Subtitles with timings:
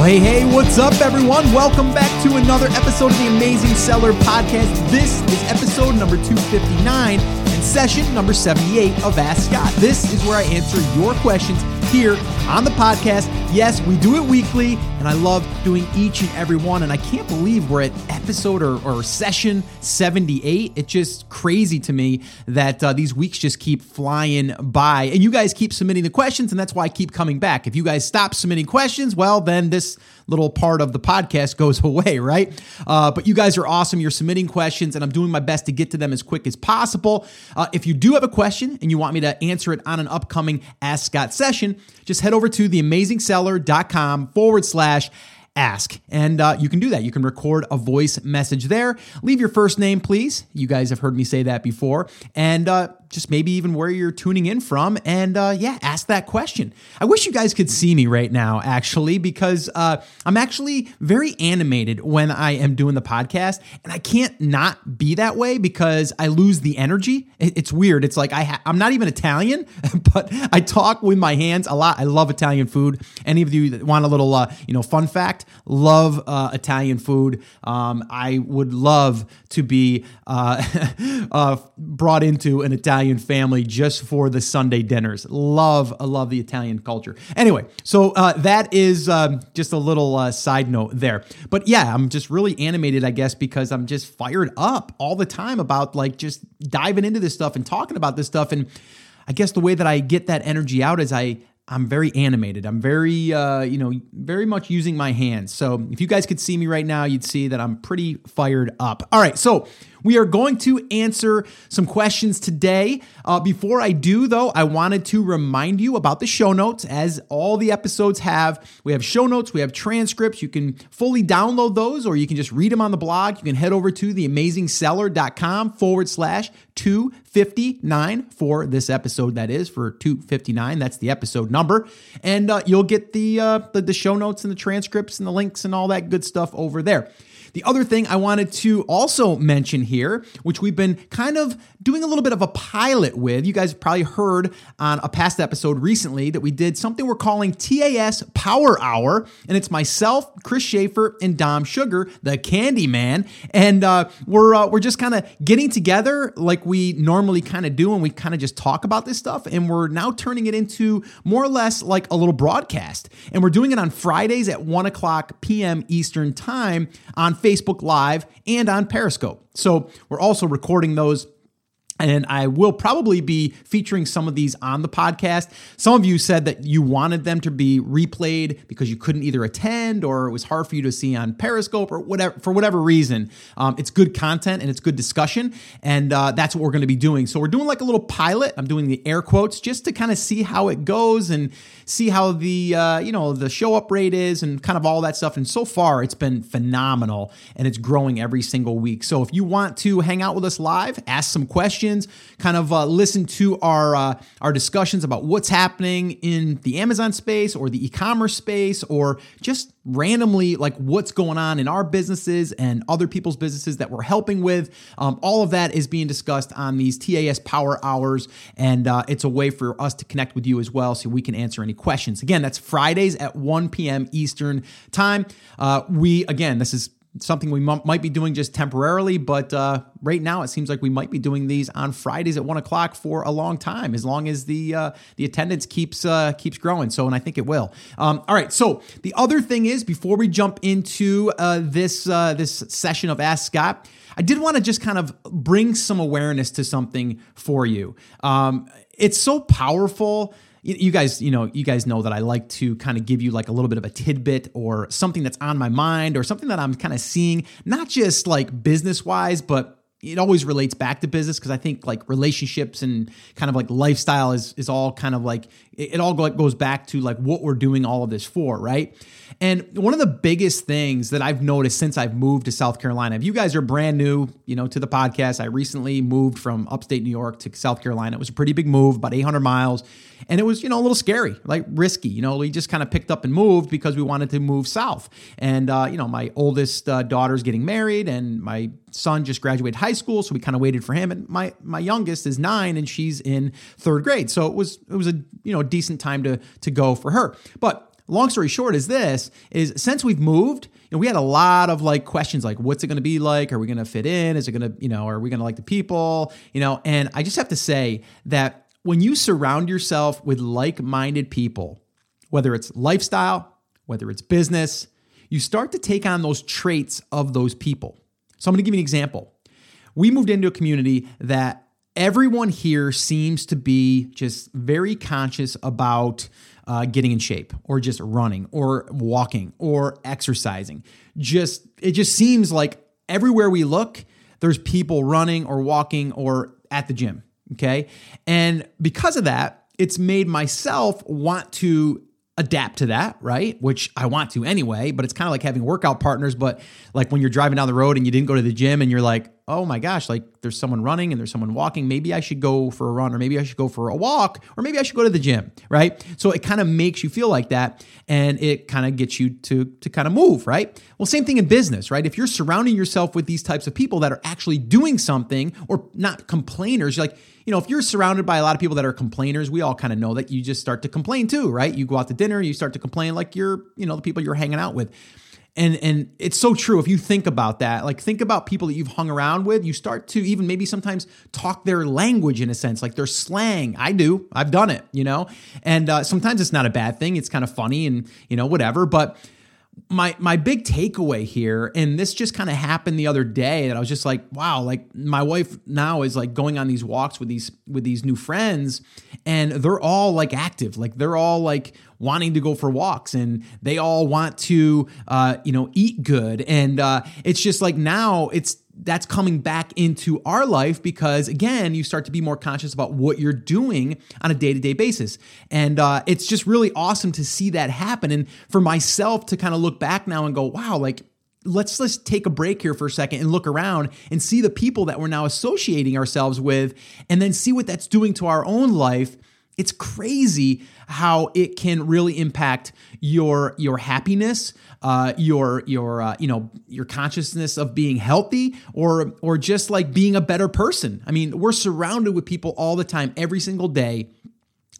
[0.00, 1.52] Well, hey, hey, what's up, everyone?
[1.52, 4.90] Welcome back to another episode of the Amazing Seller Podcast.
[4.90, 9.70] This is episode number 259 and session number 78 of Ask Scott.
[9.74, 11.60] This is where I answer your questions
[11.92, 12.16] here
[12.48, 13.28] on the podcast.
[13.52, 16.84] Yes, we do it weekly, and I love doing each and every one.
[16.84, 20.74] And I can't believe we're at episode or, or session 78.
[20.76, 25.04] It's just crazy to me that uh, these weeks just keep flying by.
[25.04, 27.66] And you guys keep submitting the questions, and that's why I keep coming back.
[27.66, 31.82] If you guys stop submitting questions, well, then this little part of the podcast goes
[31.84, 32.52] away, right?
[32.86, 33.98] Uh, but you guys are awesome.
[33.98, 36.54] You're submitting questions, and I'm doing my best to get to them as quick as
[36.54, 37.26] possible.
[37.56, 39.98] Uh, if you do have a question and you want me to answer it on
[39.98, 42.68] an upcoming Ask Scott session, just head over to
[43.40, 45.10] theamazingseller.com forward slash
[45.56, 46.00] ask.
[46.08, 47.02] And uh, you can do that.
[47.02, 48.96] You can record a voice message there.
[49.22, 50.44] Leave your first name, please.
[50.54, 52.08] You guys have heard me say that before.
[52.34, 54.96] And uh, just maybe even where you're tuning in from.
[55.04, 56.72] And uh, yeah, ask that question.
[57.00, 61.34] I wish you guys could see me right now, actually, because uh, I'm actually very
[61.40, 63.60] animated when I am doing the podcast.
[63.84, 67.28] And I can't not be that way because I lose the energy.
[67.40, 68.04] It's weird.
[68.04, 69.66] It's like I ha- I'm not even Italian,
[70.14, 71.98] but I talk with my hands a lot.
[71.98, 73.02] I love Italian food.
[73.26, 76.98] Any of you that want a little, uh, you know, fun fact, love uh, Italian
[76.98, 77.42] food.
[77.64, 80.62] Um, I would love to be uh,
[81.32, 85.24] uh, brought into an Italian Italian family just for the Sunday dinners.
[85.30, 87.16] Love, I love the Italian culture.
[87.34, 91.24] Anyway, so uh, that is um, just a little uh, side note there.
[91.48, 95.24] But yeah, I'm just really animated, I guess, because I'm just fired up all the
[95.24, 98.52] time about like just diving into this stuff and talking about this stuff.
[98.52, 98.66] And
[99.26, 101.38] I guess the way that I get that energy out is I
[101.72, 102.66] I'm very animated.
[102.66, 105.54] I'm very, uh, you know, very much using my hands.
[105.54, 108.74] So if you guys could see me right now, you'd see that I'm pretty fired
[108.80, 109.08] up.
[109.12, 109.68] All right, so
[110.02, 113.02] we are going to answer some questions today.
[113.24, 117.20] Uh, before I do, though, I wanted to remind you about the show notes, as
[117.28, 118.66] all the episodes have.
[118.84, 120.42] We have show notes, we have transcripts.
[120.42, 123.36] You can fully download those, or you can just read them on the blog.
[123.38, 129.34] You can head over to theamazingseller.com forward slash 259 for this episode.
[129.34, 130.78] That is for 259.
[130.78, 131.86] That's the episode number,
[132.22, 135.32] and uh, you'll get the, uh, the the show notes and the transcripts and the
[135.32, 137.10] links and all that good stuff over there.
[137.52, 142.02] The other thing I wanted to also mention here, which we've been kind of doing
[142.02, 145.78] a little bit of a pilot with, you guys probably heard on a past episode
[145.80, 151.16] recently that we did something we're calling TAS Power Hour, and it's myself, Chris Schaefer,
[151.22, 155.70] and Dom Sugar, the Candy Man, and uh, we're uh, we're just kind of getting
[155.70, 159.18] together like we normally kind of do, and we kind of just talk about this
[159.18, 163.42] stuff, and we're now turning it into more or less like a little broadcast, and
[163.42, 165.84] we're doing it on Fridays at one o'clock p.m.
[165.88, 169.46] Eastern time on Facebook Live and on Periscope.
[169.54, 171.26] So we're also recording those
[172.08, 175.50] and I will probably be featuring some of these on the podcast.
[175.76, 179.44] Some of you said that you wanted them to be replayed because you couldn't either
[179.44, 182.80] attend or it was hard for you to see on Periscope or whatever for whatever
[182.80, 183.30] reason.
[183.56, 186.86] Um, it's good content and it's good discussion, and uh, that's what we're going to
[186.86, 187.26] be doing.
[187.26, 188.54] So we're doing like a little pilot.
[188.56, 191.52] I'm doing the air quotes just to kind of see how it goes and
[191.84, 195.00] see how the uh, you know the show up rate is and kind of all
[195.02, 195.36] that stuff.
[195.36, 199.04] And so far, it's been phenomenal and it's growing every single week.
[199.04, 201.89] So if you want to hang out with us live, ask some questions
[202.38, 207.12] kind of uh, listen to our uh, our discussions about what's happening in the Amazon
[207.12, 212.52] space or the e-commerce space, or just randomly like what's going on in our businesses
[212.52, 214.70] and other people's businesses that we're helping with.
[214.98, 219.24] Um, all of that is being discussed on these TAS Power Hours, and uh, it's
[219.24, 221.74] a way for us to connect with you as well, so we can answer any
[221.74, 222.22] questions.
[222.22, 224.08] Again, that's Fridays at 1 p.m.
[224.12, 225.26] Eastern time.
[225.58, 229.82] Uh, we again, this is something we m- might be doing just temporarily, but uh,
[230.02, 232.94] right now it seems like we might be doing these on Fridays at one o'clock
[232.94, 236.90] for a long time, as long as the uh, the attendance keeps uh, keeps growing.
[236.90, 237.72] So, and I think it will.
[237.98, 238.52] Um, all right.
[238.52, 243.20] So the other thing is, before we jump into uh, this uh, this session of
[243.20, 243.88] Ask Scott.
[244.16, 247.94] I did want to just kind of bring some awareness to something for you.
[248.24, 252.76] Um, it's so powerful you guys, you know, you guys know that I like to
[252.76, 255.56] kind of give you like a little bit of a tidbit or something that's on
[255.58, 259.78] my mind or something that I'm kind of seeing, not just like business wise, but
[260.02, 263.66] it always relates back to business because I think like relationships and kind of like
[263.68, 267.54] lifestyle is is all kind of like it, all goes back to like what we're
[267.54, 268.94] doing all of this for, right?
[269.40, 273.16] And one of the biggest things that I've noticed since I've moved to South Carolina,
[273.16, 276.66] if you guys are brand new, you know, to the podcast, I recently moved from
[276.68, 278.16] upstate New York to South Carolina.
[278.16, 279.84] It was a pretty big move, about 800 miles,
[280.28, 282.08] and it was, you know, a little scary, like risky.
[282.08, 284.68] You know, we just kind of picked up and moved because we wanted to move
[284.68, 285.08] south.
[285.38, 289.76] And uh, you know, my oldest uh, daughter's getting married, and my son just graduated
[289.76, 291.10] high school, so we kind of waited for him.
[291.10, 294.96] And my my youngest is nine, and she's in third grade, so it was it
[294.96, 297.36] was a you know decent time to to go for her.
[297.58, 301.20] But long story short is this is since we've moved, you know, we had a
[301.20, 303.52] lot of like questions like what's it going to be like?
[303.52, 304.36] Are we going to fit in?
[304.36, 306.32] Is it going to, you know, are we going to like the people?
[306.52, 311.30] You know, and I just have to say that when you surround yourself with like-minded
[311.30, 311.82] people,
[312.30, 314.86] whether it's lifestyle, whether it's business,
[315.28, 317.98] you start to take on those traits of those people.
[318.38, 319.34] So I'm going to give you an example.
[319.94, 321.66] We moved into a community that
[321.96, 326.28] everyone here seems to be just very conscious about
[326.66, 330.84] uh, getting in shape or just running or walking or exercising.
[331.16, 334.04] Just it just seems like everywhere we look,
[334.40, 337.22] there's people running or walking or at the gym.
[337.52, 337.88] Okay.
[338.26, 342.02] And because of that, it's made myself want to
[342.36, 343.60] adapt to that, right?
[343.60, 346.34] Which I want to anyway, but it's kind of like having workout partners.
[346.34, 346.60] But
[346.94, 348.90] like when you're driving down the road and you didn't go to the gym and
[348.90, 351.88] you're like, oh my gosh, like there's someone running and there's someone walking.
[351.88, 354.42] Maybe I should go for a run or maybe I should go for a walk
[354.56, 356.02] or maybe I should go to the gym, right?
[356.16, 359.30] So it kind of makes you feel like that and it kind of gets you
[359.30, 360.80] to to kind of move, right?
[360.98, 362.06] Well, same thing in business, right?
[362.06, 365.88] If you're surrounding yourself with these types of people that are actually doing something or
[365.94, 367.16] not complainers, like
[367.46, 369.74] you know, if you're surrounded by a lot of people that are complainers, we all
[369.74, 371.74] kind of know that you just start to complain too, right?
[371.74, 374.22] You go out to dinner, you start to complain like you're, you know, the people
[374.22, 374.92] you're hanging out with.
[375.56, 377.84] And and it's so true if you think about that.
[377.84, 381.06] Like think about people that you've hung around with, you start to even maybe sometimes
[381.32, 383.74] talk their language in a sense, like their slang.
[383.76, 384.28] I do.
[384.32, 385.26] I've done it, you know.
[385.62, 387.16] And uh, sometimes it's not a bad thing.
[387.16, 389.16] It's kind of funny and you know whatever, but
[389.88, 393.76] my my big takeaway here and this just kind of happened the other day that
[393.76, 397.18] I was just like wow like my wife now is like going on these walks
[397.18, 398.82] with these with these new friends
[399.24, 403.44] and they're all like active like they're all like wanting to go for walks and
[403.62, 406.40] they all want to uh you know eat good.
[406.42, 411.74] And uh it's just like now it's that's coming back into our life because again
[411.74, 415.18] you start to be more conscious about what you're doing on a day-to-day basis.
[415.50, 418.10] And uh, it's just really awesome to see that happen.
[418.10, 421.02] And for myself to kind of look back now and go wow like
[421.44, 424.50] let's let's take a break here for a second and look around and see the
[424.50, 426.74] people that we're now associating ourselves with
[427.08, 429.16] and then see what that's doing to our own life
[429.56, 436.28] it's crazy how it can really impact your your happiness, uh, your your uh, you
[436.28, 441.02] know your consciousness of being healthy, or or just like being a better person.
[441.06, 444.10] I mean, we're surrounded with people all the time, every single day,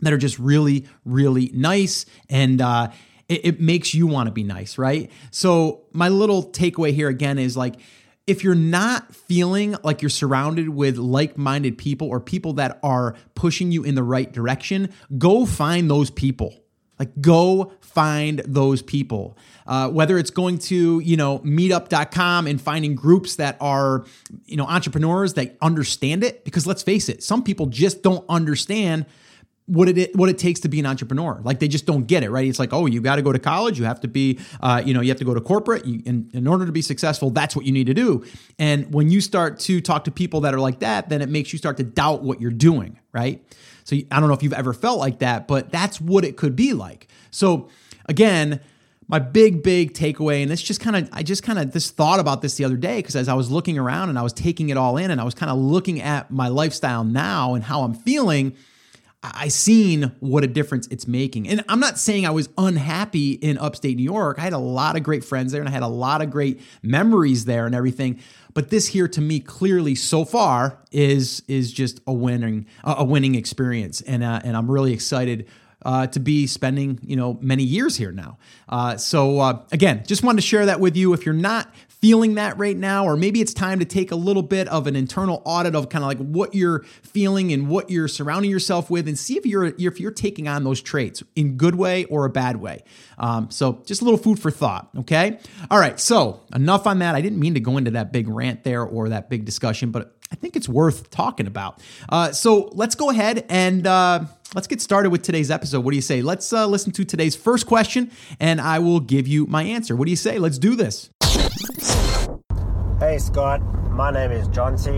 [0.01, 2.61] that are just really really nice and.
[2.61, 2.91] Uh,
[3.29, 5.09] it, it makes you want to be nice, right?
[5.31, 7.77] So, my little takeaway here again is like,
[8.31, 13.17] if you're not feeling like you're surrounded with like minded people or people that are
[13.35, 14.89] pushing you in the right direction,
[15.19, 16.55] go find those people.
[16.97, 19.37] Like, go find those people.
[19.67, 24.05] Uh, whether it's going to, you know, meetup.com and finding groups that are,
[24.45, 26.45] you know, entrepreneurs that understand it.
[26.45, 29.07] Because let's face it, some people just don't understand
[29.71, 31.41] what it what it takes to be an entrepreneur.
[31.45, 32.47] Like they just don't get it, right?
[32.47, 34.93] It's like, oh, you got to go to college, you have to be, uh, you
[34.93, 35.87] know, you have to go to corporate.
[35.87, 38.25] You, in, in order to be successful, that's what you need to do.
[38.59, 41.53] And when you start to talk to people that are like that, then it makes
[41.53, 43.43] you start to doubt what you're doing, right?
[43.85, 46.57] So I don't know if you've ever felt like that, but that's what it could
[46.57, 47.07] be like.
[47.31, 47.69] So
[48.07, 48.61] again,
[49.07, 52.21] my big big takeaway and this just kind of i just kind of just thought
[52.21, 54.69] about this the other day because as i was looking around and i was taking
[54.69, 57.83] it all in and i was kind of looking at my lifestyle now and how
[57.83, 58.57] i'm feeling
[59.23, 61.47] I seen what a difference it's making.
[61.47, 64.39] And I'm not saying I was unhappy in upstate New York.
[64.39, 66.61] I had a lot of great friends there and I had a lot of great
[66.83, 68.19] memories there and everything.
[68.55, 73.35] But this here to me clearly so far is is just a winning a winning
[73.35, 74.01] experience.
[74.01, 75.47] And uh, and I'm really excited
[75.83, 78.39] uh, to be spending you know many years here now.
[78.69, 81.13] Uh, so uh, again, just wanted to share that with you.
[81.13, 84.43] If you're not feeling that right now, or maybe it's time to take a little
[84.43, 88.09] bit of an internal audit of kind of like what you're feeling and what you're
[88.09, 91.75] surrounding yourself with, and see if you're if you're taking on those traits in good
[91.75, 92.83] way or a bad way.
[93.19, 94.89] Um, so just a little food for thought.
[94.99, 95.39] Okay.
[95.71, 96.01] All right.
[96.01, 97.15] So enough on that.
[97.15, 100.17] I didn't mean to go into that big rant there or that big discussion, but
[100.33, 101.83] I think it's worth talking about.
[102.09, 105.85] Uh, so let's go ahead and uh, let's get started with today's episode.
[105.85, 106.23] What do you say?
[106.23, 109.97] Let's uh, listen to today's first question, and I will give you my answer.
[109.97, 110.39] What do you say?
[110.39, 111.11] Let's do this.
[111.31, 114.91] Hey Scott, my name is John T.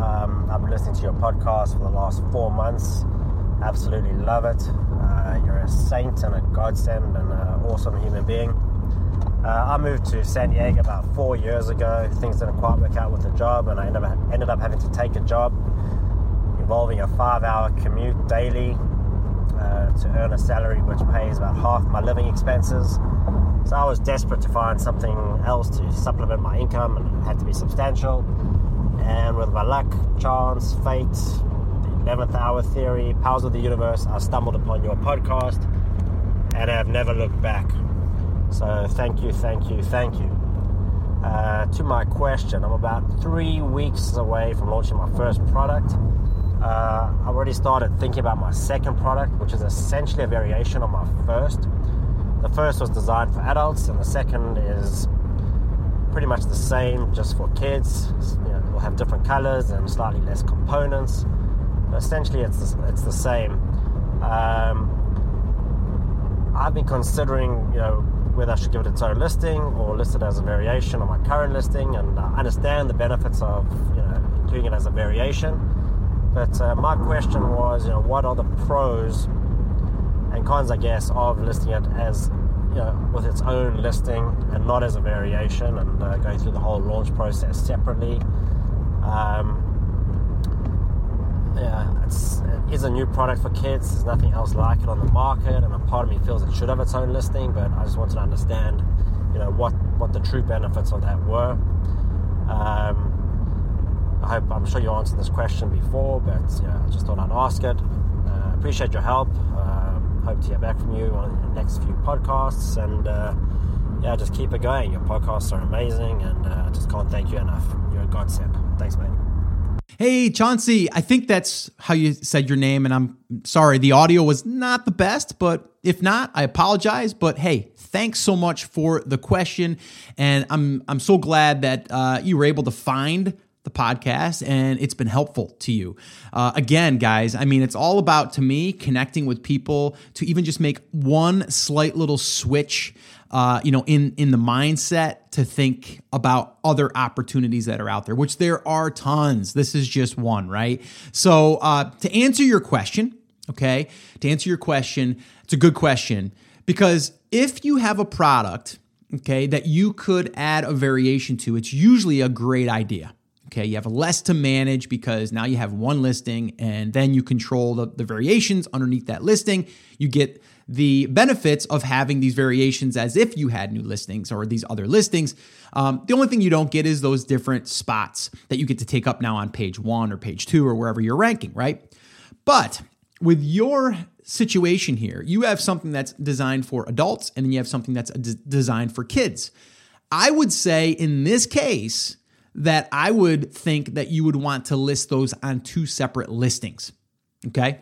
[0.00, 3.04] Um, I've been listening to your podcast for the last four months.
[3.62, 4.62] Absolutely love it.
[4.66, 8.50] Uh, you're a saint and a godsend and an awesome human being.
[9.44, 12.08] Uh, I moved to San Diego about four years ago.
[12.14, 14.78] Things didn't quite work out with the job, and I ended up, ended up having
[14.78, 15.52] to take a job
[16.58, 18.74] involving a five hour commute daily
[19.58, 22.98] uh, to earn a salary which pays about half my living expenses.
[23.66, 27.38] So I was desperate to find something else to supplement my income, and it had
[27.38, 28.24] to be substantial.
[29.00, 34.18] And with my luck, chance, fate, the 11th hour theory, powers of the universe, I
[34.18, 35.62] stumbled upon your podcast.
[36.54, 37.68] and I have never looked back.
[38.50, 40.30] So thank you, thank you, thank you.
[41.24, 45.92] Uh, to my question, I'm about three weeks away from launching my first product.
[46.64, 50.90] Uh, I've already started thinking about my second product, which is essentially a variation on
[50.90, 51.68] my first.
[52.40, 55.06] The first was designed for adults, and the second is
[56.10, 58.14] pretty much the same, just for kids.
[58.46, 61.26] You know, it'll have different colors and slightly less components.
[61.90, 63.52] But essentially, it's the, it's the same.
[64.22, 64.88] Um,
[66.56, 68.00] I've been considering, you know,
[68.34, 71.08] whether I should give it its own listing or list it as a variation on
[71.08, 74.90] my current listing, and I understand the benefits of, you know, including it as a
[74.90, 75.73] variation.
[76.34, 79.26] But uh, my question was, you know, what are the pros
[80.34, 82.28] and cons, I guess, of listing it as
[82.70, 86.50] you know, with its own listing and not as a variation and uh, going through
[86.50, 88.16] the whole launch process separately.
[89.04, 89.60] Um,
[91.56, 93.92] yeah, it's, it is a new product for kids.
[93.92, 96.52] There's nothing else like it on the market, and a part of me feels it
[96.52, 97.52] should have its own listing.
[97.52, 98.82] But I just wanted to understand,
[99.32, 101.52] you know, what what the true benefits of that were.
[102.50, 103.13] Um,
[104.24, 107.30] I hope I'm sure you answered this question before, but yeah, I just thought I'd
[107.30, 107.76] ask it.
[108.26, 109.28] Uh, appreciate your help.
[109.54, 112.82] Uh, hope to hear back from you on the next few podcasts.
[112.82, 113.34] And uh,
[114.02, 114.92] yeah, just keep it going.
[114.92, 117.64] Your podcasts are amazing, and uh, just can't thank you enough.
[117.92, 118.56] You're a godsend.
[118.78, 119.10] Thanks, mate.
[119.98, 124.22] Hey, Chauncey, I think that's how you said your name, and I'm sorry, the audio
[124.22, 127.12] was not the best, but if not, I apologize.
[127.12, 129.78] But hey, thanks so much for the question,
[130.16, 134.78] and I'm I'm so glad that uh, you were able to find the podcast and
[134.78, 135.96] it's been helpful to you.
[136.32, 140.44] Uh, again, guys, I mean, it's all about to me connecting with people to even
[140.44, 142.94] just make one slight little switch.
[143.30, 148.06] Uh, you know, in in the mindset to think about other opportunities that are out
[148.06, 149.54] there, which there are tons.
[149.54, 150.80] This is just one, right?
[151.10, 153.18] So, uh, to answer your question,
[153.50, 153.88] okay,
[154.20, 156.32] to answer your question, it's a good question
[156.64, 158.78] because if you have a product,
[159.12, 163.14] okay, that you could add a variation to, it's usually a great idea.
[163.54, 167.22] Okay, you have less to manage because now you have one listing and then you
[167.22, 169.68] control the, the variations underneath that listing.
[169.96, 174.44] You get the benefits of having these variations as if you had new listings or
[174.44, 175.36] these other listings.
[175.72, 178.84] Um, the only thing you don't get is those different spots that you get to
[178.84, 181.80] take up now on page one or page two or wherever you're ranking, right?
[182.44, 182.82] But
[183.20, 187.68] with your situation here, you have something that's designed for adults and then you have
[187.68, 189.52] something that's designed for kids.
[190.10, 192.16] I would say in this case,
[192.56, 196.92] that I would think that you would want to list those on two separate listings.
[197.46, 197.80] Okay.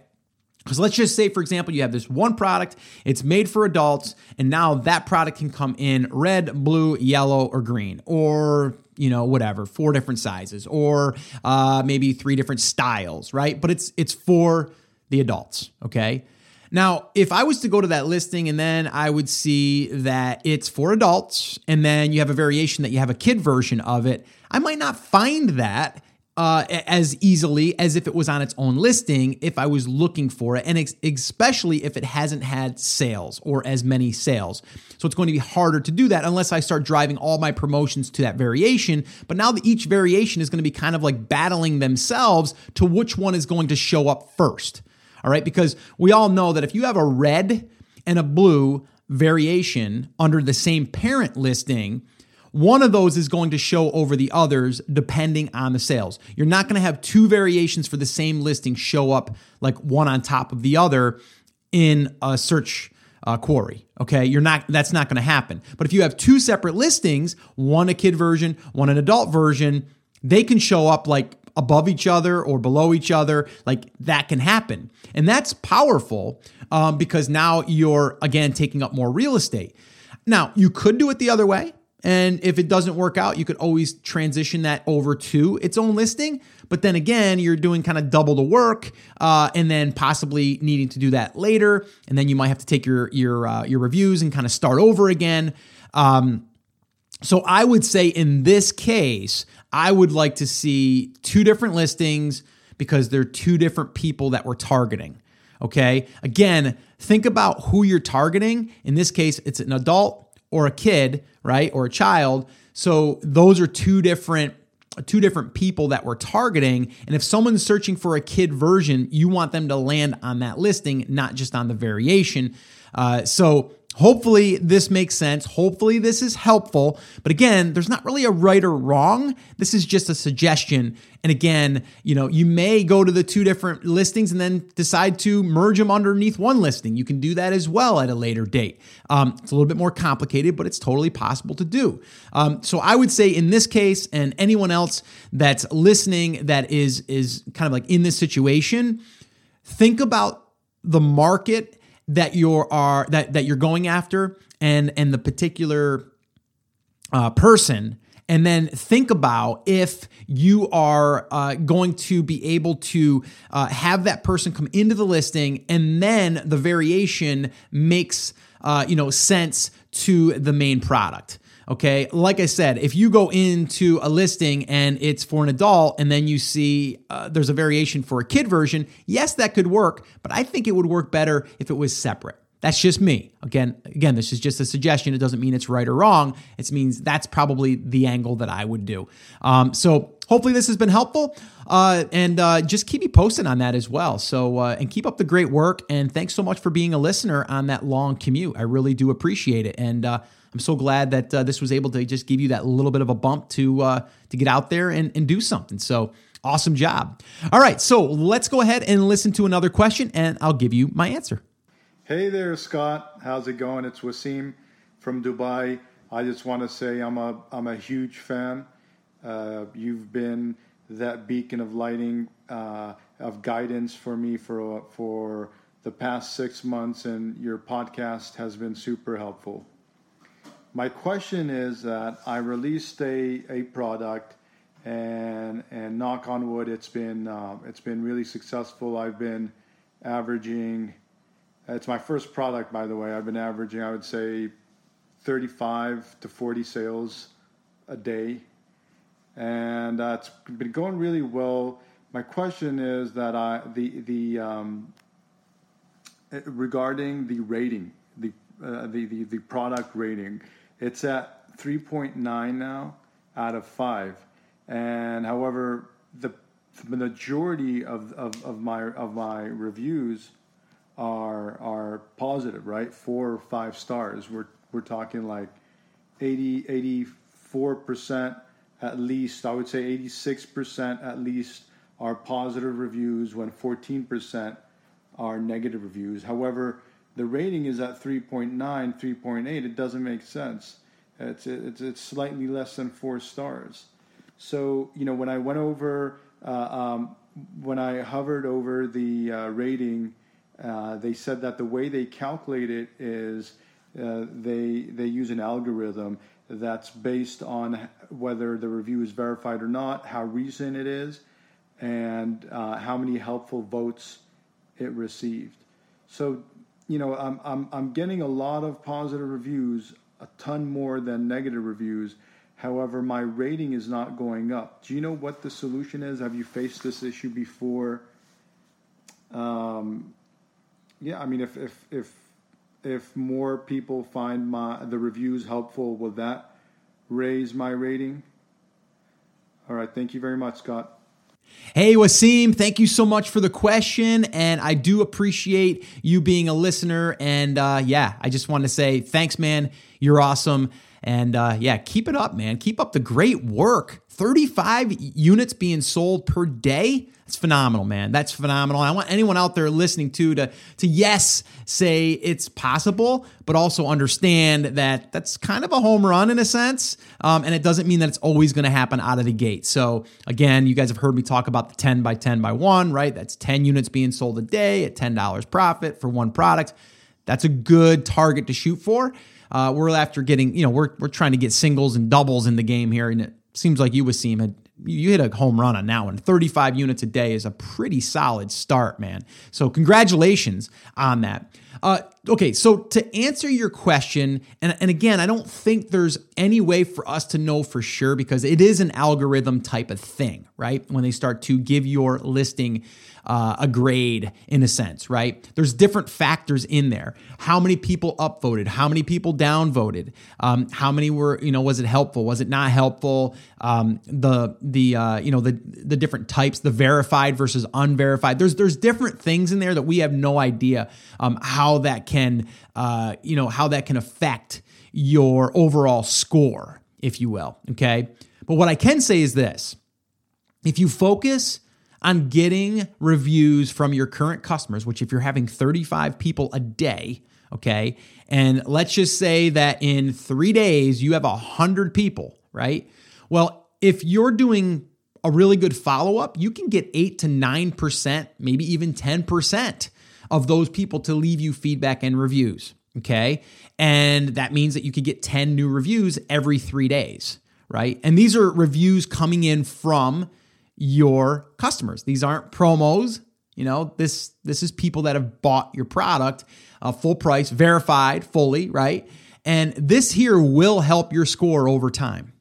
[0.58, 4.14] Because let's just say, for example, you have this one product, it's made for adults,
[4.38, 9.24] and now that product can come in red, blue, yellow, or green, or you know
[9.24, 13.60] whatever, four different sizes, or uh, maybe three different styles, right?
[13.60, 14.70] But it's it's for
[15.10, 16.24] the adults, okay.
[16.74, 20.40] Now, if I was to go to that listing and then I would see that
[20.42, 23.80] it's for adults, and then you have a variation that you have a kid version
[23.82, 26.02] of it, I might not find that
[26.34, 30.30] uh, as easily as if it was on its own listing if I was looking
[30.30, 34.62] for it, and ex- especially if it hasn't had sales or as many sales.
[34.96, 37.52] So it's going to be harder to do that unless I start driving all my
[37.52, 39.04] promotions to that variation.
[39.28, 42.86] But now that each variation is going to be kind of like battling themselves to
[42.86, 44.80] which one is going to show up first.
[45.24, 47.68] All right, because we all know that if you have a red
[48.06, 52.02] and a blue variation under the same parent listing,
[52.50, 56.18] one of those is going to show over the others depending on the sales.
[56.36, 60.06] You're not going to have two variations for the same listing show up like one
[60.06, 61.18] on top of the other
[61.72, 62.90] in a search
[63.26, 63.86] uh, query.
[64.00, 64.66] Okay, you're not.
[64.68, 65.62] That's not going to happen.
[65.76, 69.86] But if you have two separate listings, one a kid version, one an adult version,
[70.22, 73.48] they can show up like above each other or below each other.
[73.66, 74.90] Like that can happen.
[75.14, 76.40] And that's powerful
[76.70, 79.76] um, because now you're, again, taking up more real estate.
[80.26, 81.72] Now, you could do it the other way.
[82.04, 85.94] And if it doesn't work out, you could always transition that over to its own
[85.94, 86.40] listing.
[86.68, 88.90] But then again, you're doing kind of double the work,
[89.20, 91.86] uh, and then possibly needing to do that later.
[92.08, 94.52] And then you might have to take your your uh, your reviews and kind of
[94.52, 95.54] start over again.
[95.94, 96.48] Um,
[97.22, 102.42] so I would say in this case, I would like to see two different listings
[102.78, 105.20] because they're two different people that we're targeting.
[105.60, 106.08] Okay.
[106.22, 108.72] Again, think about who you're targeting.
[108.84, 111.70] In this case, it's an adult or a kid, right?
[111.72, 112.48] Or a child.
[112.72, 114.54] So those are two different
[115.06, 116.92] two different people that we're targeting.
[117.06, 120.58] And if someone's searching for a kid version, you want them to land on that
[120.58, 122.54] listing, not just on the variation.
[122.94, 125.44] Uh, so Hopefully, this makes sense.
[125.44, 126.98] Hopefully, this is helpful.
[127.22, 129.34] But again, there's not really a right or wrong.
[129.58, 130.96] This is just a suggestion.
[131.22, 135.18] And again, you know, you may go to the two different listings and then decide
[135.20, 136.96] to merge them underneath one listing.
[136.96, 138.80] You can do that as well at a later date.
[139.10, 142.00] Um, it's a little bit more complicated, but it's totally possible to do.
[142.32, 145.02] Um, so I would say in this case, and anyone else
[145.34, 149.00] that's listening that is is kind of like in this situation,
[149.64, 150.48] think about
[150.82, 151.78] the market
[152.14, 156.12] that you're are that that you're going after and and the particular
[157.12, 157.98] uh, person.
[158.28, 164.04] And then think about if you are uh, going to be able to uh, have
[164.04, 169.70] that person come into the listing and then the variation makes uh, you know sense
[169.90, 171.38] to the main product
[171.68, 172.08] Okay.
[172.12, 176.10] Like I said, if you go into a listing and it's for an adult and
[176.10, 180.06] then you see uh, there's a variation for a kid version, yes, that could work,
[180.22, 182.36] but I think it would work better if it was separate.
[182.62, 183.32] That's just me.
[183.42, 185.14] Again, again, this is just a suggestion.
[185.14, 186.36] It doesn't mean it's right or wrong.
[186.58, 189.08] It means that's probably the angle that I would do.
[189.40, 193.58] Um, so hopefully this has been helpful, uh, and uh, just keep me posted on
[193.58, 194.16] that as well.
[194.16, 195.82] So uh, and keep up the great work.
[195.90, 198.56] And thanks so much for being a listener on that long commute.
[198.56, 199.74] I really do appreciate it.
[199.76, 200.20] And uh,
[200.52, 203.00] I'm so glad that uh, this was able to just give you that little bit
[203.00, 205.78] of a bump to uh, to get out there and, and do something.
[205.78, 206.12] So
[206.44, 207.22] awesome job.
[207.52, 210.90] All right, so let's go ahead and listen to another question, and I'll give you
[210.92, 211.42] my answer.
[212.04, 213.20] Hey there, Scott.
[213.22, 213.84] How's it going?
[213.84, 214.54] It's Wasim
[214.98, 215.78] from Dubai.
[216.10, 218.66] I just want to say I'm a I'm a huge fan.
[219.24, 220.56] Uh, you've been
[220.90, 225.50] that beacon of lighting uh, of guidance for me for for
[225.84, 229.66] the past six months, and your podcast has been super helpful.
[230.74, 234.36] My question is that I released a, a product
[234.84, 238.96] and and knock on wood, it's been uh, it's been really successful.
[238.96, 239.52] I've been
[240.02, 240.94] averaging.
[241.68, 243.12] It's my first product, by the way.
[243.12, 244.48] I've been averaging, I would say,
[245.20, 247.28] 35 to 40 sales
[247.86, 248.38] a day,
[249.36, 251.80] and uh, it's been going really well.
[252.12, 254.92] My question is that I the the um,
[256.30, 258.32] regarding the rating, the,
[258.64, 260.40] uh, the the the product rating.
[260.82, 262.16] It's at 3.9
[262.54, 262.96] now
[263.36, 264.16] out of 5.
[264.66, 266.32] And however, the,
[266.88, 270.30] the majority of, of, of, my, of my reviews
[270.98, 272.92] are, are positive, right?
[272.92, 274.28] Four or five stars.
[274.28, 275.48] We're, we're talking like
[276.20, 276.64] 80,
[277.54, 278.40] 84%
[278.82, 281.62] at least, I would say 86% at least
[282.00, 284.56] are positive reviews when 14%
[285.16, 286.24] are negative reviews.
[286.24, 286.82] However,
[287.16, 289.46] the rating is at 3.9, 3.8.
[289.46, 290.76] It doesn't make sense.
[291.20, 293.86] It's, it's, it's slightly less than four stars.
[294.38, 297.16] So, you know, when I went over, uh, um,
[297.60, 300.14] when I hovered over the uh, rating,
[300.62, 303.52] uh, they said that the way they calculate it is
[304.00, 309.68] uh, they, they use an algorithm that's based on whether the review is verified or
[309.68, 311.20] not, how recent it is,
[311.80, 314.18] and uh, how many helpful votes
[314.78, 315.56] it received.
[316.08, 316.42] So
[316.92, 321.26] you know, I'm, I'm, I'm getting a lot of positive reviews, a ton more than
[321.26, 322.16] negative reviews.
[322.56, 324.84] However, my rating is not going up.
[324.84, 326.20] Do you know what the solution is?
[326.20, 328.02] Have you faced this issue before?
[329.32, 330.12] Um,
[331.00, 332.12] yeah, I mean, if, if, if,
[332.84, 336.50] if more people find my, the reviews helpful, will that
[337.08, 338.22] raise my rating?
[339.70, 339.88] All right.
[339.92, 340.98] Thank you very much, Scott.
[341.74, 344.26] Hey, Wasim, thank you so much for the question.
[344.26, 347.16] And I do appreciate you being a listener.
[347.18, 349.70] And uh, yeah, I just want to say thanks, man.
[349.98, 350.70] You're awesome.
[351.02, 352.58] And uh, yeah, keep it up, man.
[352.58, 354.02] Keep up the great work.
[354.08, 357.08] 35 units being sold per day.
[357.26, 358.12] That's phenomenal, man.
[358.12, 358.82] That's phenomenal.
[358.82, 363.86] I want anyone out there listening to to to yes say it's possible, but also
[363.86, 367.88] understand that that's kind of a home run in a sense, um, and it doesn't
[367.88, 369.64] mean that it's always going to happen out of the gate.
[369.64, 372.92] So again, you guys have heard me talk about the 10 by 10 by one,
[372.92, 373.14] right?
[373.14, 376.74] That's 10 units being sold a day at $10 profit for one product.
[377.24, 379.14] That's a good target to shoot for.
[379.52, 382.56] Uh, we're after getting, you know, we're we're trying to get singles and doubles in
[382.56, 385.76] the game here, and it seems like you, Wasim, had you hit a home run
[385.76, 386.16] on that one.
[386.16, 389.22] 35 units a day is a pretty solid start, man.
[389.50, 391.54] So congratulations on that.
[391.82, 396.60] Uh, okay, so to answer your question, and, and again, I don't think there's any
[396.60, 400.48] way for us to know for sure because it is an algorithm type of thing,
[400.56, 400.84] right?
[400.90, 402.84] When they start to give your listing
[403.24, 405.48] uh, a grade in a sense, right?
[405.54, 407.14] There's different factors in there.
[407.38, 408.66] How many people upvoted?
[408.66, 410.12] How many people downvoted?
[410.40, 412.24] Um, how many were, you know, was it helpful?
[412.24, 413.36] Was it not helpful?
[413.60, 418.38] Um, the the uh, you know the the different types, the verified versus unverified.
[418.38, 422.48] There's there's different things in there that we have no idea um, how that can,
[422.74, 427.56] uh, you know, how that can affect your overall score, if you will.
[427.70, 428.08] Okay.
[428.46, 429.76] But what I can say is this
[430.64, 431.60] if you focus
[432.02, 437.22] on getting reviews from your current customers, which if you're having 35 people a day,
[437.52, 437.96] okay,
[438.28, 442.90] and let's just say that in three days you have 100 people, right?
[443.28, 444.88] Well, if you're doing
[445.24, 449.90] a really good follow up, you can get 8 to 9%, maybe even 10%
[450.30, 452.74] of those people to leave you feedback and reviews.
[452.98, 453.42] Okay.
[453.78, 457.38] And that means that you could get 10 new reviews every three days,
[457.68, 457.98] right?
[458.04, 460.30] And these are reviews coming in from
[460.82, 462.02] your customers.
[462.02, 463.20] These aren't promos.
[463.54, 466.44] You know, this this is people that have bought your product,
[466.80, 469.08] uh, full price, verified fully, right?
[469.44, 472.32] And this here will help your score over time.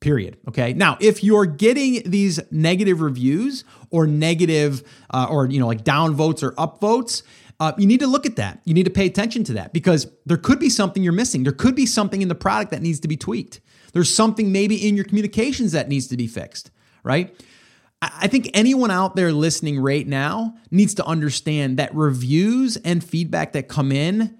[0.00, 0.38] Period.
[0.48, 0.72] Okay.
[0.72, 6.14] Now, if you're getting these negative reviews or negative, uh, or you know, like down
[6.14, 7.22] votes or up votes,
[7.60, 8.60] uh, you need to look at that.
[8.64, 11.44] You need to pay attention to that because there could be something you're missing.
[11.44, 13.60] There could be something in the product that needs to be tweaked.
[13.92, 16.72] There's something maybe in your communications that needs to be fixed,
[17.04, 17.32] right?
[18.20, 23.52] I think anyone out there listening right now needs to understand that reviews and feedback
[23.52, 24.36] that come in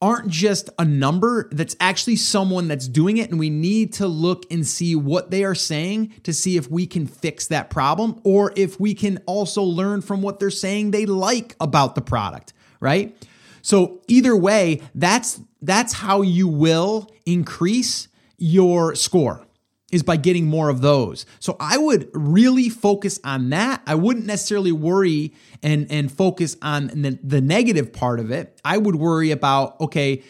[0.00, 3.30] aren't just a number, that's actually someone that's doing it.
[3.30, 6.86] And we need to look and see what they are saying to see if we
[6.86, 11.06] can fix that problem or if we can also learn from what they're saying they
[11.06, 13.16] like about the product, right?
[13.62, 19.46] So either way, that's that's how you will increase your score
[19.92, 21.26] is by getting more of those.
[21.38, 23.82] So I would really focus on that.
[23.86, 28.58] I wouldn't necessarily worry and and focus on the, the negative part of it.
[28.64, 30.24] I would worry about okay,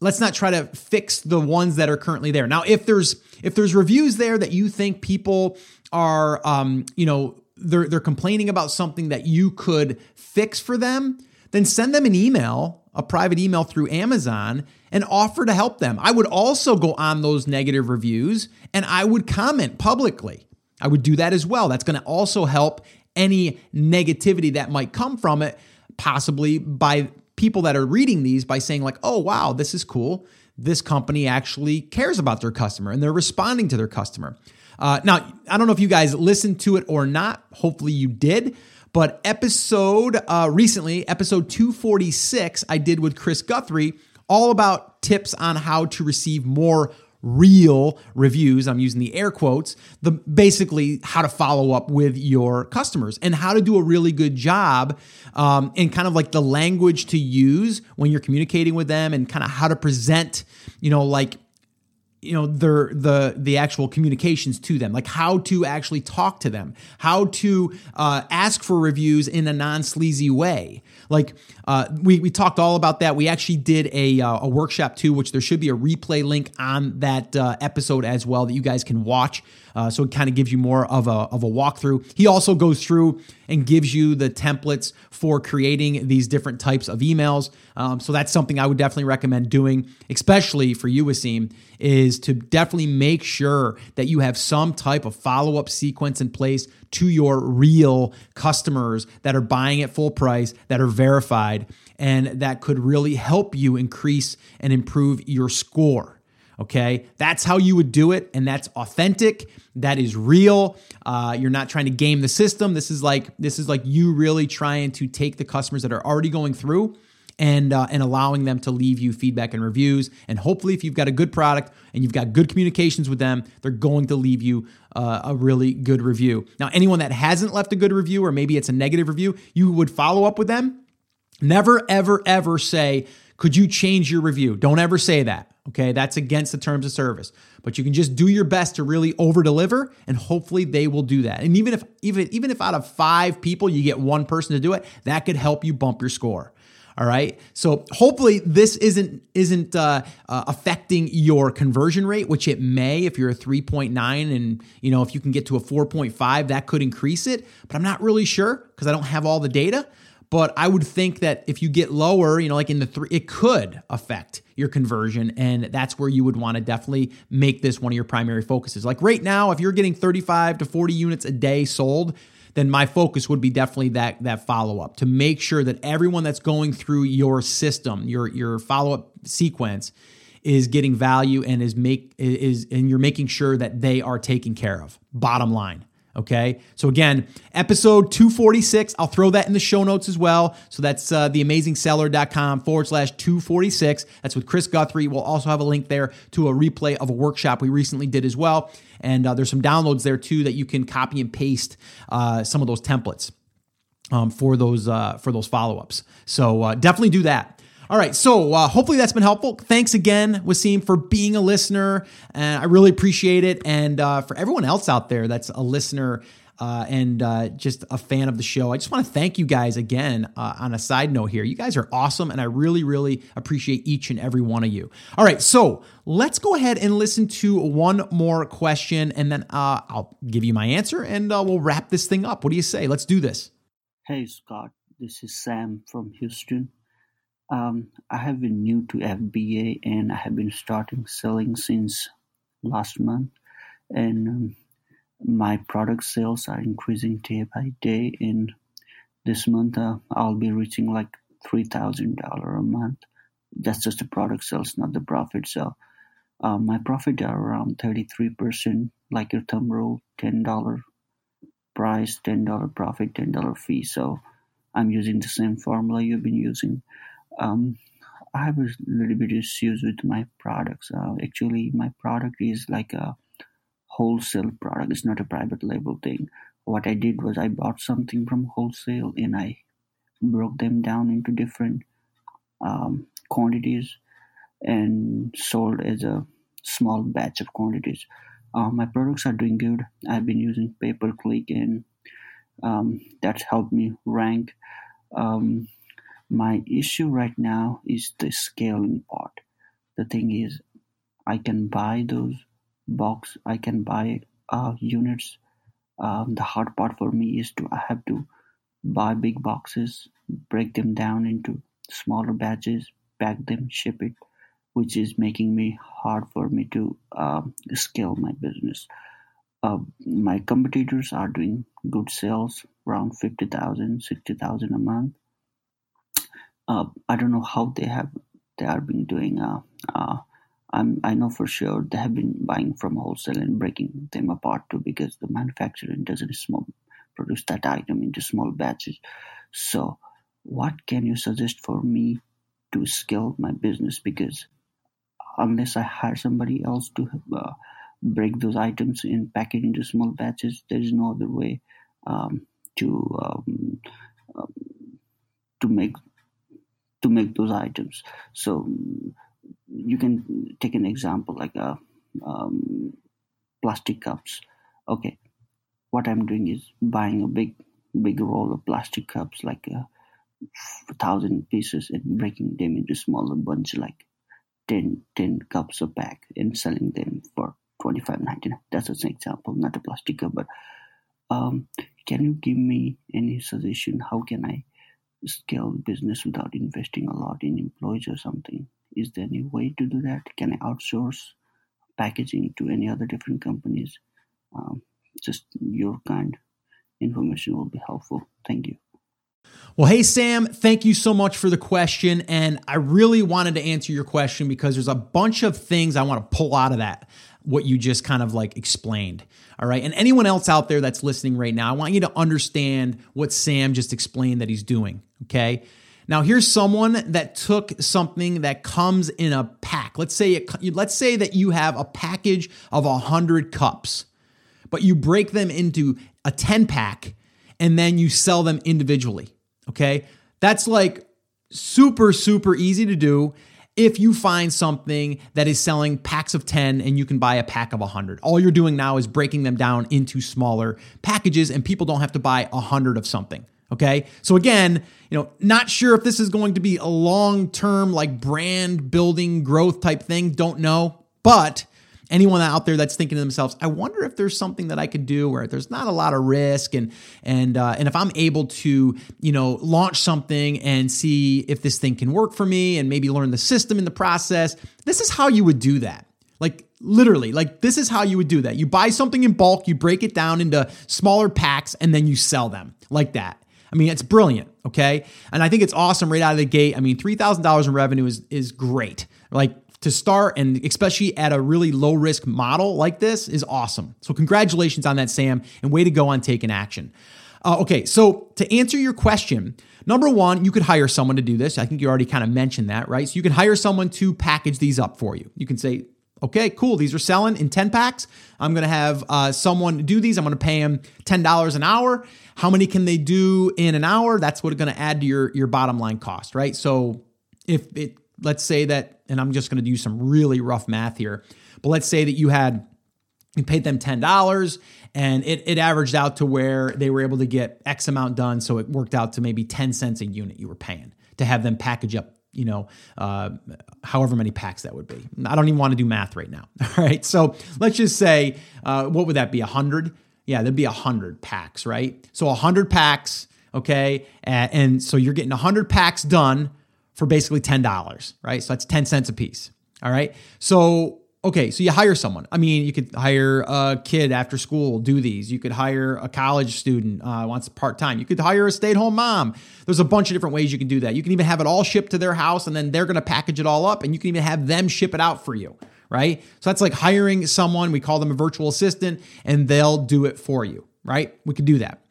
[0.00, 2.46] let's not try to fix the ones that are currently there.
[2.46, 5.58] Now, if there's if there's reviews there that you think people
[5.92, 11.18] are um, you know, they're they're complaining about something that you could fix for them,
[11.50, 15.98] then send them an email, a private email through Amazon and offer to help them.
[16.02, 20.46] I would also go on those negative reviews and I would comment publicly.
[20.80, 21.68] I would do that as well.
[21.68, 22.84] That's going to also help
[23.16, 25.58] any negativity that might come from it,
[25.96, 30.26] possibly by people that are reading these by saying, like, oh, wow, this is cool.
[30.56, 34.36] This company actually cares about their customer and they're responding to their customer.
[34.78, 37.44] Uh, now, I don't know if you guys listened to it or not.
[37.52, 38.56] Hopefully, you did.
[38.98, 43.92] But episode uh, recently, episode 246, I did with Chris Guthrie,
[44.28, 48.66] all about tips on how to receive more real reviews.
[48.66, 49.76] I'm using the air quotes.
[50.02, 54.10] The basically how to follow up with your customers and how to do a really
[54.10, 54.98] good job
[55.34, 59.28] um, and kind of like the language to use when you're communicating with them and
[59.28, 60.42] kind of how to present
[60.80, 61.36] you know like
[62.20, 66.50] you know their the the actual communications to them like how to actually talk to
[66.50, 70.82] them how to uh, ask for reviews in a non-sleazy way.
[71.08, 71.34] Like
[71.68, 75.12] uh, we, we talked all about that we actually did a, uh, a workshop too
[75.12, 78.62] which there should be a replay link on that uh, episode as well that you
[78.62, 79.42] guys can watch
[79.78, 82.04] uh, so it kind of gives you more of a, of a walkthrough.
[82.16, 86.98] He also goes through and gives you the templates for creating these different types of
[86.98, 87.50] emails.
[87.76, 92.34] Um, so that's something I would definitely recommend doing, especially for you, Wasim, is to
[92.34, 97.08] definitely make sure that you have some type of follow up sequence in place to
[97.08, 101.66] your real customers that are buying at full price, that are verified,
[101.98, 106.20] and that could really help you increase and improve your score.
[106.60, 109.48] Okay, that's how you would do it, and that's authentic.
[109.76, 110.76] That is real.
[111.06, 112.74] Uh, you're not trying to game the system.
[112.74, 116.04] This is like this is like you really trying to take the customers that are
[116.04, 116.96] already going through
[117.38, 120.10] and uh, and allowing them to leave you feedback and reviews.
[120.26, 123.44] And hopefully, if you've got a good product and you've got good communications with them,
[123.62, 126.46] they're going to leave you uh, a really good review.
[126.58, 129.72] Now, anyone that hasn't left a good review or maybe it's a negative review, you
[129.72, 130.84] would follow up with them.
[131.40, 135.52] Never, ever, ever say, "Could you change your review?" Don't ever say that.
[135.68, 137.30] Okay, that's against the terms of service.
[137.62, 141.02] But you can just do your best to really over deliver, and hopefully they will
[141.02, 141.42] do that.
[141.42, 144.60] And even if even even if out of five people you get one person to
[144.60, 146.52] do it, that could help you bump your score.
[146.98, 147.38] All right.
[147.54, 153.16] So hopefully this isn't isn't uh, uh, affecting your conversion rate, which it may if
[153.16, 156.82] you're a 3.9 and you know if you can get to a 4.5, that could
[156.82, 157.46] increase it.
[157.68, 159.86] But I'm not really sure because I don't have all the data.
[160.30, 163.08] But I would think that if you get lower, you know, like in the three,
[163.10, 165.32] it could affect your conversion.
[165.38, 168.84] And that's where you would want to definitely make this one of your primary focuses.
[168.84, 172.14] Like right now, if you're getting 35 to 40 units a day sold,
[172.54, 176.24] then my focus would be definitely that that follow up to make sure that everyone
[176.24, 179.92] that's going through your system, your your follow up sequence,
[180.42, 184.54] is getting value and is make is and you're making sure that they are taken
[184.54, 184.98] care of.
[185.12, 185.84] Bottom line.
[186.18, 186.58] Okay.
[186.74, 190.56] So again, episode 246, I'll throw that in the show notes as well.
[190.68, 194.04] So that's uh, theamazingseller.com forward slash 246.
[194.22, 195.06] That's with Chris Guthrie.
[195.06, 198.24] We'll also have a link there to a replay of a workshop we recently did
[198.24, 198.72] as well.
[199.00, 201.76] And uh, there's some downloads there too that you can copy and paste
[202.08, 203.30] uh, some of those templates
[204.10, 206.04] um, for those uh, for those follow ups.
[206.26, 207.60] So uh, definitely do that.
[207.90, 209.54] All right, so uh, hopefully that's been helpful.
[209.54, 213.62] Thanks again, Wasim, for being a listener, and I really appreciate it.
[213.64, 216.22] And uh, for everyone else out there that's a listener
[216.58, 219.46] uh, and uh, just a fan of the show, I just want to thank you
[219.46, 220.32] guys again.
[220.36, 223.86] Uh, on a side note here, you guys are awesome, and I really, really appreciate
[223.86, 224.90] each and every one of you.
[225.16, 229.80] All right, so let's go ahead and listen to one more question, and then uh,
[229.88, 232.44] I'll give you my answer, and we'll wrap this thing up.
[232.44, 232.86] What do you say?
[232.86, 233.50] Let's do this.
[234.06, 234.70] Hey, Scott.
[235.00, 236.70] This is Sam from Houston.
[237.50, 242.08] Um, I have been new to FBA and I have been starting selling since
[242.64, 243.30] last month,
[243.90, 244.56] and um,
[245.24, 248.16] my product sales are increasing day by day.
[248.20, 248.52] And
[249.24, 252.98] this month, uh, I'll be reaching like three thousand dollar a month.
[253.54, 255.48] That's just the product sales, not the profit.
[255.48, 255.74] So,
[256.40, 260.82] uh, my profit are around thirty three percent, like your thumb rule, ten dollar
[261.74, 263.84] price, ten dollar profit, ten dollar fee.
[263.84, 264.20] So,
[264.74, 266.82] I'm using the same formula you've been using.
[267.38, 267.78] Um,
[268.34, 270.90] I have a little bit issues with my products.
[270.90, 273.16] Uh, actually, my product is like a
[273.88, 274.92] wholesale product.
[274.92, 276.28] It's not a private label thing.
[276.64, 279.58] What I did was I bought something from wholesale and I
[280.20, 281.82] broke them down into different
[282.60, 283.96] um, quantities
[284.60, 286.26] and sold as a
[286.62, 288.04] small batch of quantities.
[288.54, 289.86] Uh, my products are doing good.
[290.08, 291.84] I've been using pay per click and
[292.62, 294.54] um, that's helped me rank.
[295.14, 295.68] Um,
[296.30, 299.40] my issue right now is the scaling part.
[299.96, 300.60] The thing is,
[301.26, 302.34] I can buy those
[302.88, 303.36] box.
[303.46, 305.38] I can buy uh, units.
[305.98, 308.26] Um, the hard part for me is to I have to
[308.82, 314.14] buy big boxes, break them down into smaller batches, pack them, ship it,
[314.72, 317.42] which is making me hard for me to uh,
[317.74, 318.86] scale my business.
[319.62, 325.14] Uh, my competitors are doing good sales around 50,000, 60,000 a month
[326.68, 328.10] uh, I don't know how they have
[328.58, 329.40] they are been doing.
[329.40, 329.60] Uh,
[329.94, 330.18] uh,
[330.72, 334.80] I know for sure they have been buying from wholesale and breaking them apart too
[334.84, 336.66] because the manufacturer doesn't small
[337.16, 338.98] produce that item into small batches.
[339.52, 339.98] So,
[340.44, 342.20] what can you suggest for me
[342.72, 343.98] to scale my business?
[343.98, 344.46] Because
[345.36, 347.52] unless I hire somebody else to uh,
[348.02, 351.60] break those items and pack it into small batches, there is no other way
[352.06, 353.80] um, to um,
[354.36, 354.52] um,
[355.60, 355.96] to make
[357.02, 358.02] to make those items.
[358.32, 358.68] So
[359.66, 361.78] you can take an example like a
[362.24, 362.92] uh, um,
[363.62, 364.40] plastic cups.
[364.88, 365.18] Okay,
[365.90, 367.54] what I'm doing is buying a big
[368.00, 373.34] big roll of plastic cups, like a uh, thousand pieces, and breaking them into smaller
[373.34, 374.06] bunch, like
[374.68, 378.60] 10, 10 cups a pack, and selling them for twenty five ninety nine.
[378.70, 380.46] That's an example, not a plastic cup, but
[381.30, 381.68] um,
[382.06, 384.00] can you give me any suggestion?
[384.00, 384.64] How can I
[385.26, 388.66] scale business without investing a lot in employees or something?
[388.98, 390.22] Is there any way to do that?
[390.36, 391.20] Can I outsource
[391.96, 393.96] packaging to any other different companies?
[394.56, 394.82] Um,
[395.22, 396.36] just your kind
[397.00, 398.28] information will be helpful.
[398.46, 398.76] Thank you.
[399.76, 402.22] Well, hey, Sam, thank you so much for the question.
[402.22, 406.02] And I really wanted to answer your question because there's a bunch of things I
[406.02, 407.08] want to pull out of that,
[407.42, 409.24] what you just kind of like explained.
[409.58, 409.82] All right.
[409.82, 413.32] And anyone else out there that's listening right now, I want you to understand what
[413.32, 415.02] Sam just explained that he's doing.
[415.24, 415.62] Okay.
[416.08, 419.98] Now here's someone that took something that comes in a pack.
[419.98, 424.06] Let's say it, let's say that you have a package of 100 cups,
[424.70, 427.14] but you break them into a 10 pack
[427.60, 429.28] and then you sell them individually.
[429.68, 430.06] Okay?
[430.40, 431.06] That's like
[431.50, 433.34] super super easy to do
[433.76, 437.44] if you find something that is selling packs of 10 and you can buy a
[437.44, 438.18] pack of 100.
[438.22, 442.12] All you're doing now is breaking them down into smaller packages and people don't have
[442.12, 443.46] to buy 100 of something.
[443.70, 444.06] Okay.
[444.22, 447.92] So again, you know, not sure if this is going to be a long term,
[447.92, 450.30] like brand building growth type thing.
[450.30, 451.04] Don't know.
[451.22, 451.66] But
[452.10, 455.06] anyone out there that's thinking to themselves, I wonder if there's something that I could
[455.06, 458.46] do where there's not a lot of risk and and uh, and if I'm able
[458.46, 462.88] to, you know, launch something and see if this thing can work for me and
[462.88, 464.56] maybe learn the system in the process.
[464.84, 466.06] This is how you would do that.
[466.40, 468.56] Like literally, like this is how you would do that.
[468.56, 472.16] You buy something in bulk, you break it down into smaller packs, and then you
[472.16, 473.37] sell them like that.
[473.72, 475.04] I mean, it's brilliant, okay?
[475.32, 476.76] And I think it's awesome right out of the gate.
[476.76, 479.06] I mean, $3,000 in revenue is is great.
[479.30, 483.94] Like to start and especially at a really low risk model like this is awesome.
[484.00, 486.92] So congratulations on that, Sam, and way to go on taking action.
[487.44, 491.36] Uh, okay, so to answer your question, number one, you could hire someone to do
[491.36, 491.56] this.
[491.56, 493.08] I think you already kind of mentioned that, right?
[493.08, 495.30] So you can hire someone to package these up for you.
[495.36, 495.84] You can say,
[496.22, 498.06] okay, cool, these are selling in 10 packs.
[498.40, 500.18] I'm going to have uh, someone do these.
[500.18, 502.06] I'm going to pay them $10 an hour.
[502.36, 504.18] How many can they do in an hour?
[504.18, 506.54] That's what it's going to add to your, your bottom line cost, right?
[506.54, 507.04] So
[507.46, 510.98] if it, let's say that, and I'm just going to do some really rough math
[510.98, 511.24] here,
[511.62, 512.66] but let's say that you had,
[513.36, 514.58] you paid them $10
[514.94, 518.40] and it, it averaged out to where they were able to get X amount done.
[518.40, 521.42] So it worked out to maybe 10 cents a unit you were paying to have
[521.42, 523.30] them package up, you know, uh,
[523.82, 525.02] however many packs that would be.
[525.24, 526.48] I don't even want to do math right now.
[526.60, 527.04] All right.
[527.04, 529.40] So let's just say, uh, what would that be?
[529.40, 529.94] 100?
[530.26, 532.06] Yeah, there'd be 100 packs, right?
[532.12, 534.06] So 100 packs, okay?
[534.24, 536.50] And, and so you're getting 100 packs done
[536.92, 538.42] for basically $10, right?
[538.42, 539.50] So that's 10 cents a piece.
[539.82, 540.14] All right.
[540.38, 542.26] So okay, so you hire someone.
[542.32, 545.30] I mean, you could hire a kid after school, do these.
[545.30, 547.98] You could hire a college student, uh, wants part time.
[547.98, 549.34] You could hire a stay at home mom.
[549.66, 550.94] There's a bunch of different ways you can do that.
[550.94, 553.02] You can even have it all shipped to their house and then they're going to
[553.02, 555.56] package it all up and you can even have them ship it out for you,
[555.90, 556.22] right?
[556.40, 557.72] So that's like hiring someone.
[557.72, 561.14] We call them a virtual assistant and they'll do it for you, right?
[561.26, 561.82] We could do that.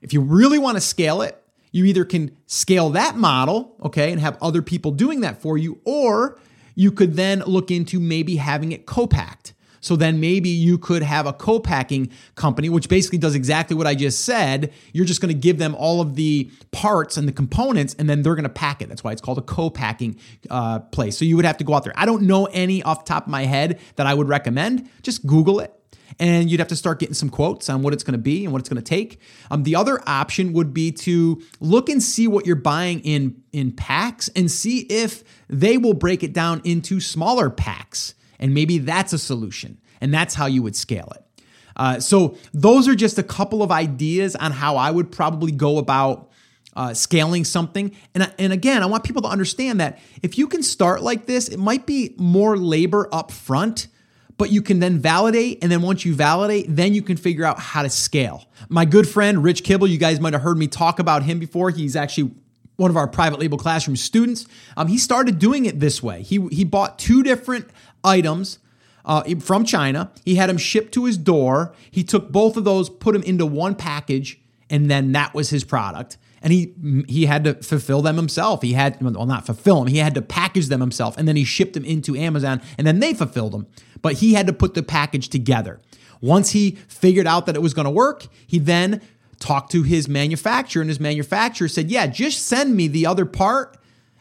[0.00, 4.20] If you really want to scale it, you either can scale that model, okay, and
[4.20, 6.38] have other people doing that for you, or
[6.78, 9.52] you could then look into maybe having it co-packed.
[9.80, 13.96] So then maybe you could have a co-packing company, which basically does exactly what I
[13.96, 14.72] just said.
[14.92, 18.22] You're just going to give them all of the parts and the components, and then
[18.22, 18.88] they're going to pack it.
[18.88, 21.18] That's why it's called a co-packing uh, place.
[21.18, 21.92] So you would have to go out there.
[21.96, 24.88] I don't know any off the top of my head that I would recommend.
[25.02, 25.77] Just Google it
[26.18, 28.52] and you'd have to start getting some quotes on what it's going to be and
[28.52, 29.20] what it's going to take.
[29.50, 33.72] Um, the other option would be to look and see what you're buying in in
[33.72, 39.12] packs and see if they will break it down into smaller packs, and maybe that's
[39.12, 41.24] a solution, and that's how you would scale it.
[41.76, 45.78] Uh, so those are just a couple of ideas on how I would probably go
[45.78, 46.30] about
[46.74, 47.94] uh, scaling something.
[48.14, 51.48] And, and again, I want people to understand that if you can start like this,
[51.48, 53.88] it might be more labor up front
[54.38, 55.58] but you can then validate.
[55.60, 58.46] And then once you validate, then you can figure out how to scale.
[58.68, 61.70] My good friend, Rich Kibble, you guys might have heard me talk about him before.
[61.70, 62.30] He's actually
[62.76, 64.46] one of our private label classroom students.
[64.76, 66.22] Um, he started doing it this way.
[66.22, 67.68] He, he bought two different
[68.04, 68.60] items
[69.04, 70.12] uh, from China.
[70.24, 71.74] He had them shipped to his door.
[71.90, 75.64] He took both of those, put them into one package, and then that was his
[75.64, 76.72] product and he
[77.08, 78.62] he had to fulfill them himself.
[78.62, 79.88] He had well not fulfill them.
[79.88, 83.00] He had to package them himself, and then he shipped them into Amazon, and then
[83.00, 83.66] they fulfilled them.
[84.02, 85.80] But he had to put the package together.
[86.20, 89.00] Once he figured out that it was going to work, he then
[89.38, 93.76] talked to his manufacturer, and his manufacturer said, "Yeah, just send me the other part,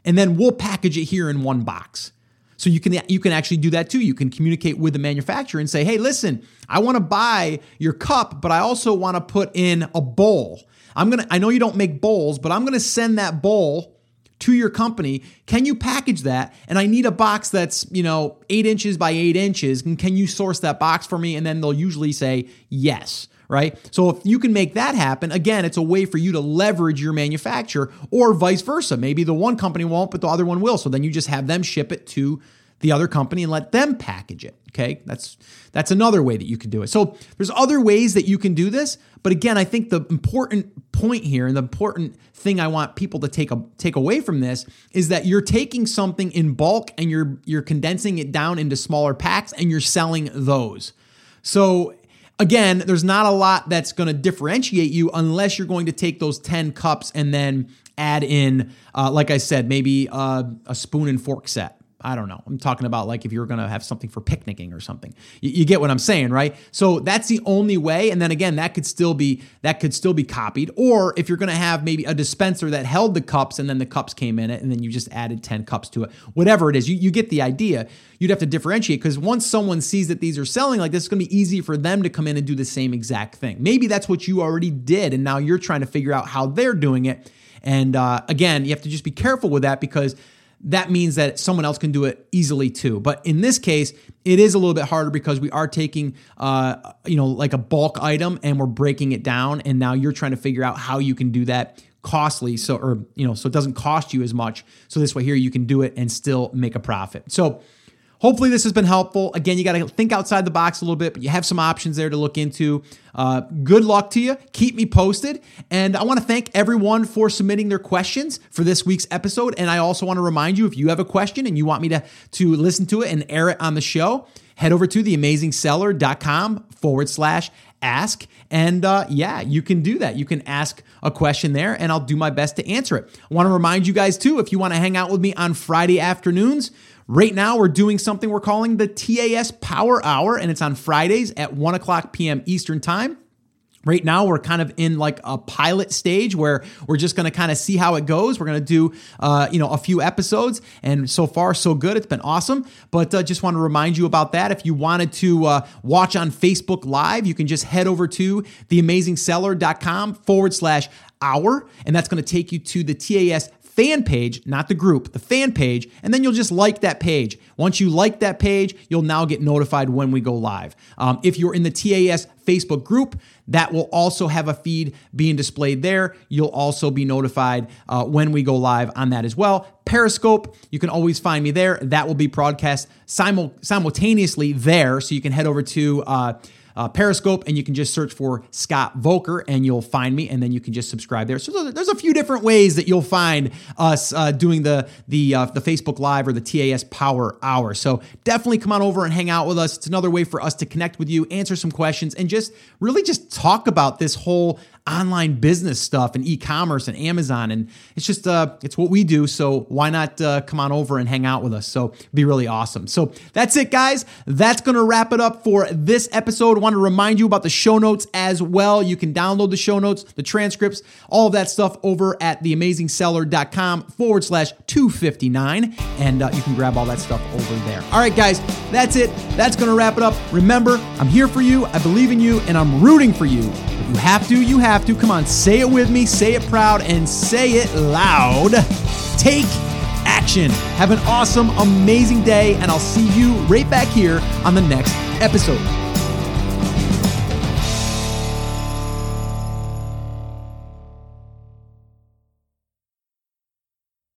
[0.06, 2.12] and then we'll package it here in one box."
[2.58, 4.00] So you can you can actually do that too.
[4.00, 7.94] You can communicate with the manufacturer and say, "Hey, listen, I want to buy your
[7.94, 10.62] cup, but I also want to put in a bowl."
[10.96, 13.42] I'm going to, I know you don't make bowls, but I'm going to send that
[13.44, 13.97] bowl
[14.40, 15.24] to your company.
[15.46, 16.54] Can you package that?
[16.68, 19.84] And I need a box that's, you know, eight inches by eight inches.
[19.84, 21.36] And can you source that box for me?
[21.36, 23.78] And then they'll usually say yes right?
[23.94, 27.02] So if you can make that happen, again, it's a way for you to leverage
[27.02, 28.98] your manufacturer or vice versa.
[28.98, 30.78] Maybe the one company won't, but the other one will.
[30.78, 32.42] So then you just have them ship it to
[32.80, 34.56] the other company and let them package it.
[34.70, 35.38] Okay, that's
[35.72, 36.88] that's another way that you can do it.
[36.88, 40.92] So there's other ways that you can do this, but again, I think the important
[40.92, 44.40] point here and the important thing I want people to take a, take away from
[44.40, 48.76] this is that you're taking something in bulk and you're you're condensing it down into
[48.76, 50.94] smaller packs and you're selling those.
[51.42, 51.96] So
[52.38, 56.20] again, there's not a lot that's going to differentiate you unless you're going to take
[56.20, 61.08] those 10 cups and then add in, uh, like I said, maybe uh, a spoon
[61.08, 62.44] and fork set I don't know.
[62.46, 65.16] I'm talking about like if you're going to have something for picnicking or something.
[65.42, 66.56] You, you, get what I'm saying, right?
[66.72, 68.12] So that's the only way.
[68.12, 70.70] And then again, that could still be that could still be copied.
[70.76, 73.80] Or if you're going to have maybe a dispenser that held the cups and then
[73.80, 76.12] the cups came in it and then you just added 10 cups to it.
[76.36, 77.88] Whatever it is, you, you get the idea.
[78.20, 81.10] You'd have to differentiate because once someone sees that these are selling like this, it's
[81.10, 83.58] going to be easy for them to come in and do the same exact thing.
[83.60, 86.74] Maybe that's what you already did, and now you're trying to figure out how they're
[86.74, 87.32] doing it.
[87.64, 90.16] And uh, again, you have to just be careful with that because
[90.62, 93.00] that means that someone else can do it easily too.
[93.00, 93.94] But in this case,
[94.26, 97.58] it is a little bit harder because we are taking, uh, you know, like a
[97.58, 99.62] bulk item and we're breaking it down.
[99.62, 103.00] And now you're trying to figure out how you can do that costly so or
[103.16, 105.66] you know so it doesn't cost you as much so this way here you can
[105.66, 107.60] do it and still make a profit so
[108.20, 109.34] hopefully this has been helpful.
[109.34, 111.60] Again, you got to think outside the box a little bit, but you have some
[111.60, 112.84] options there to look into.
[113.14, 114.38] Uh, good luck to you.
[114.54, 115.42] Keep me posted.
[115.72, 119.56] And I want to thank everyone for submitting their questions for this week's episode.
[119.58, 121.82] And I also want to remind you if you have a question and you want
[121.82, 125.04] me to, to listen to it and air it on the show, head over to
[125.04, 127.52] theamazingseller.com forward slash
[127.82, 128.26] ask.
[128.50, 130.16] And uh, yeah, you can do that.
[130.16, 133.20] You can ask a question there, and I'll do my best to answer it.
[133.30, 135.34] I want to remind you guys, too, if you want to hang out with me
[135.36, 136.72] on Friday afternoons,
[137.10, 141.32] Right now, we're doing something we're calling the TAS Power Hour, and it's on Fridays
[141.38, 142.44] at 1 o'clock p.m.
[142.46, 143.18] Eastern Time.
[143.86, 147.32] Right now, we're kind of in like a pilot stage where we're just going to
[147.32, 148.38] kind of see how it goes.
[148.38, 151.96] We're going to do, uh, you know, a few episodes, and so far, so good.
[151.96, 152.66] It's been awesome.
[152.92, 154.52] But uh, just want to remind you about that.
[154.52, 158.42] If you wanted to uh, watch on Facebook Live, you can just head over to
[158.68, 160.90] theamazingseller.com forward slash
[161.22, 165.14] hour, and that's going to take you to the TAS fan page, not the group,
[165.14, 167.38] the fan page, and then you'll just like that page.
[167.58, 170.76] Once you like that page, you'll now get notified when we go live.
[170.98, 175.36] Um, if you're in the TAS Facebook group, that will also have a feed being
[175.36, 176.16] displayed there.
[176.28, 179.68] You'll also be notified uh, when we go live on that as well.
[179.86, 181.78] Periscope, you can always find me there.
[181.84, 185.00] That will be broadcast simul- simultaneously there.
[185.02, 186.40] So you can head over to uh,
[186.78, 190.42] uh, Periscope, and you can just search for Scott Voelker and you'll find me, and
[190.42, 191.40] then you can just subscribe there.
[191.40, 195.46] So there's a few different ways that you'll find us uh, doing the the uh,
[195.46, 197.74] the Facebook Live or the TAS Power Hour.
[197.74, 199.76] So definitely come on over and hang out with us.
[199.76, 203.02] It's another way for us to connect with you, answer some questions, and just really
[203.02, 208.26] just talk about this whole online business stuff and e-commerce and Amazon and it's just
[208.28, 211.44] uh it's what we do so why not uh, come on over and hang out
[211.44, 211.68] with us?
[211.68, 212.88] So be really awesome.
[212.88, 214.06] So that's it guys.
[214.26, 216.58] That's gonna wrap it up for this episode.
[216.58, 218.82] I want to remind you about the show notes as well.
[218.82, 223.84] You can download the show notes the transcripts all of that stuff over at theamazingseller.com
[223.84, 227.84] forward slash 259 and uh, you can grab all that stuff over there.
[227.92, 228.40] All right guys
[228.72, 229.10] that's it.
[229.36, 230.14] That's gonna wrap it up.
[230.32, 233.42] Remember I'm here for you I believe in you and I'm rooting for you.
[233.42, 234.96] If you have to you have have to.
[234.96, 238.52] Come on, say it with me, say it proud, and say it loud.
[239.18, 239.48] Take
[240.06, 240.52] action.
[240.78, 244.94] Have an awesome, amazing day, and I'll see you right back here on the next
[245.20, 245.87] episode.